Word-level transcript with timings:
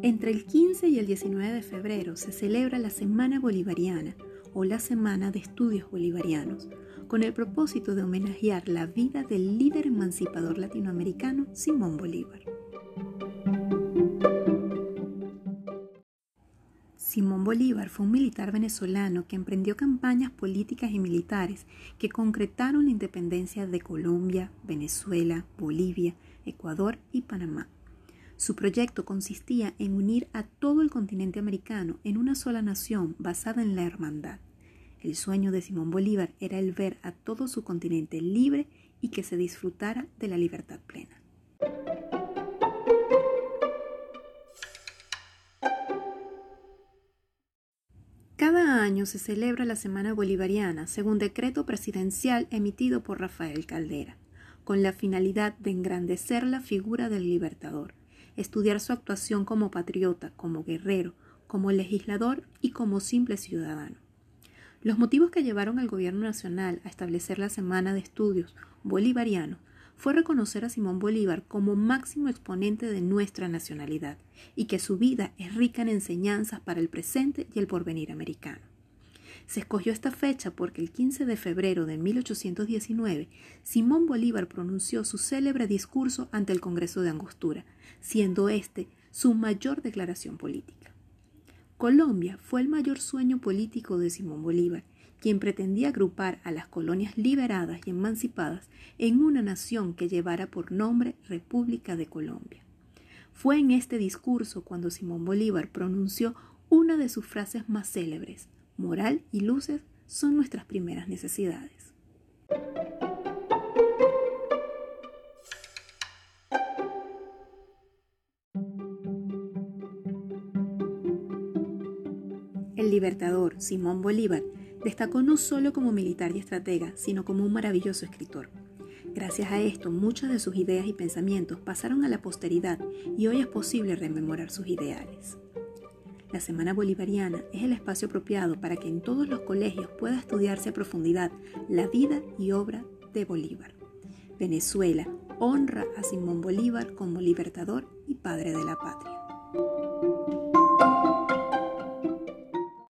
Entre 0.00 0.30
el 0.30 0.44
15 0.44 0.88
y 0.88 0.98
el 1.00 1.06
19 1.06 1.52
de 1.54 1.62
febrero 1.62 2.14
se 2.14 2.30
celebra 2.30 2.78
la 2.78 2.90
Semana 2.90 3.40
Bolivariana 3.40 4.14
o 4.54 4.62
la 4.62 4.78
Semana 4.78 5.32
de 5.32 5.40
Estudios 5.40 5.90
Bolivarianos, 5.90 6.68
con 7.08 7.24
el 7.24 7.32
propósito 7.32 7.96
de 7.96 8.04
homenajear 8.04 8.68
la 8.68 8.86
vida 8.86 9.24
del 9.24 9.58
líder 9.58 9.88
emancipador 9.88 10.56
latinoamericano 10.56 11.46
Simón 11.52 11.96
Bolívar. 11.96 12.42
Simón 16.94 17.42
Bolívar 17.42 17.88
fue 17.88 18.06
un 18.06 18.12
militar 18.12 18.52
venezolano 18.52 19.26
que 19.26 19.34
emprendió 19.34 19.76
campañas 19.76 20.30
políticas 20.30 20.92
y 20.92 21.00
militares 21.00 21.66
que 21.98 22.08
concretaron 22.08 22.84
la 22.84 22.92
independencia 22.92 23.66
de 23.66 23.80
Colombia, 23.80 24.52
Venezuela, 24.62 25.44
Bolivia, 25.58 26.14
Ecuador 26.46 26.98
y 27.10 27.22
Panamá. 27.22 27.66
Su 28.38 28.54
proyecto 28.54 29.04
consistía 29.04 29.74
en 29.80 29.94
unir 29.94 30.28
a 30.32 30.44
todo 30.44 30.80
el 30.80 30.90
continente 30.90 31.40
americano 31.40 31.98
en 32.04 32.16
una 32.16 32.36
sola 32.36 32.62
nación 32.62 33.16
basada 33.18 33.62
en 33.62 33.74
la 33.74 33.82
hermandad. 33.82 34.38
El 35.00 35.16
sueño 35.16 35.50
de 35.50 35.60
Simón 35.60 35.90
Bolívar 35.90 36.30
era 36.38 36.60
el 36.60 36.70
ver 36.70 36.98
a 37.02 37.10
todo 37.10 37.48
su 37.48 37.64
continente 37.64 38.20
libre 38.20 38.68
y 39.00 39.08
que 39.08 39.24
se 39.24 39.36
disfrutara 39.36 40.06
de 40.20 40.28
la 40.28 40.38
libertad 40.38 40.78
plena. 40.86 41.20
Cada 48.36 48.80
año 48.80 49.04
se 49.04 49.18
celebra 49.18 49.64
la 49.64 49.74
Semana 49.74 50.14
Bolivariana 50.14 50.86
según 50.86 51.18
decreto 51.18 51.66
presidencial 51.66 52.46
emitido 52.52 53.02
por 53.02 53.18
Rafael 53.20 53.66
Caldera, 53.66 54.16
con 54.62 54.84
la 54.84 54.92
finalidad 54.92 55.58
de 55.58 55.72
engrandecer 55.72 56.44
la 56.44 56.60
figura 56.60 57.08
del 57.08 57.24
libertador, 57.24 57.94
estudiar 58.40 58.80
su 58.80 58.92
actuación 58.92 59.44
como 59.44 59.70
patriota, 59.70 60.32
como 60.36 60.64
guerrero, 60.64 61.14
como 61.46 61.72
legislador 61.72 62.44
y 62.60 62.70
como 62.70 63.00
simple 63.00 63.36
ciudadano. 63.36 63.96
Los 64.80 64.98
motivos 64.98 65.30
que 65.30 65.42
llevaron 65.42 65.78
al 65.78 65.88
Gobierno 65.88 66.20
Nacional 66.20 66.80
a 66.84 66.88
establecer 66.88 67.38
la 67.38 67.48
Semana 67.48 67.94
de 67.94 68.00
Estudios 68.00 68.54
Bolivariano 68.84 69.58
fue 69.96 70.12
reconocer 70.12 70.64
a 70.64 70.68
Simón 70.68 71.00
Bolívar 71.00 71.42
como 71.48 71.74
máximo 71.74 72.28
exponente 72.28 72.86
de 72.86 73.00
nuestra 73.00 73.48
nacionalidad 73.48 74.18
y 74.54 74.66
que 74.66 74.78
su 74.78 74.96
vida 74.96 75.32
es 75.36 75.56
rica 75.56 75.82
en 75.82 75.88
enseñanzas 75.88 76.60
para 76.60 76.78
el 76.78 76.88
presente 76.88 77.48
y 77.52 77.58
el 77.58 77.66
porvenir 77.66 78.12
americano. 78.12 78.77
Se 79.48 79.60
escogió 79.60 79.94
esta 79.94 80.10
fecha 80.10 80.50
porque 80.50 80.82
el 80.82 80.90
15 80.90 81.24
de 81.24 81.36
febrero 81.38 81.86
de 81.86 81.96
1819 81.96 83.30
Simón 83.62 84.04
Bolívar 84.04 84.46
pronunció 84.46 85.04
su 85.04 85.16
célebre 85.16 85.66
discurso 85.66 86.28
ante 86.32 86.52
el 86.52 86.60
Congreso 86.60 87.00
de 87.00 87.08
Angostura, 87.08 87.64
siendo 88.02 88.50
este 88.50 88.88
su 89.10 89.32
mayor 89.32 89.80
declaración 89.80 90.36
política. 90.36 90.92
Colombia 91.78 92.38
fue 92.42 92.60
el 92.60 92.68
mayor 92.68 93.00
sueño 93.00 93.40
político 93.40 93.96
de 93.96 94.10
Simón 94.10 94.42
Bolívar 94.42 94.84
quien 95.18 95.40
pretendía 95.40 95.88
agrupar 95.88 96.40
a 96.44 96.52
las 96.52 96.68
colonias 96.68 97.16
liberadas 97.16 97.80
y 97.86 97.90
emancipadas 97.90 98.68
en 98.98 99.20
una 99.22 99.42
nación 99.42 99.94
que 99.94 100.08
llevara 100.08 100.46
por 100.46 100.70
nombre 100.70 101.16
República 101.26 101.96
de 101.96 102.06
Colombia. 102.06 102.62
Fue 103.32 103.58
en 103.58 103.70
este 103.70 103.98
discurso 103.98 104.62
cuando 104.62 104.90
Simón 104.90 105.24
Bolívar 105.24 105.70
pronunció 105.70 106.34
una 106.68 106.96
de 106.96 107.08
sus 107.08 107.26
frases 107.26 107.68
más 107.68 107.90
célebres, 107.90 108.48
moral 108.78 109.22
y 109.32 109.40
luces 109.40 109.82
son 110.06 110.36
nuestras 110.36 110.64
primeras 110.64 111.08
necesidades. 111.08 111.92
El 122.76 122.90
libertador 122.90 123.60
Simón 123.60 124.00
Bolívar 124.00 124.42
destacó 124.84 125.22
no 125.22 125.36
solo 125.36 125.72
como 125.72 125.92
militar 125.92 126.34
y 126.34 126.38
estratega, 126.38 126.92
sino 126.96 127.24
como 127.24 127.44
un 127.44 127.52
maravilloso 127.52 128.04
escritor. 128.04 128.50
Gracias 129.14 129.50
a 129.50 129.60
esto, 129.60 129.90
muchas 129.90 130.30
de 130.30 130.38
sus 130.38 130.54
ideas 130.54 130.86
y 130.86 130.92
pensamientos 130.92 131.58
pasaron 131.60 132.04
a 132.04 132.08
la 132.08 132.22
posteridad 132.22 132.78
y 133.16 133.26
hoy 133.26 133.40
es 133.40 133.48
posible 133.48 133.96
rememorar 133.96 134.50
sus 134.50 134.68
ideales. 134.68 135.36
La 136.32 136.40
Semana 136.40 136.74
Bolivariana 136.74 137.42
es 137.54 137.62
el 137.62 137.72
espacio 137.72 138.06
apropiado 138.06 138.60
para 138.60 138.76
que 138.76 138.88
en 138.88 139.00
todos 139.00 139.26
los 139.28 139.40
colegios 139.40 139.88
pueda 139.98 140.18
estudiarse 140.18 140.68
a 140.68 140.74
profundidad 140.74 141.32
la 141.68 141.86
vida 141.86 142.20
y 142.38 142.52
obra 142.52 142.84
de 143.14 143.24
Bolívar. 143.24 143.72
Venezuela 144.38 145.08
honra 145.38 145.86
a 145.96 146.02
Simón 146.02 146.42
Bolívar 146.42 146.94
como 146.94 147.20
libertador 147.20 147.88
y 148.06 148.14
padre 148.14 148.52
de 148.52 148.64
la 148.64 148.76
patria. 148.76 150.17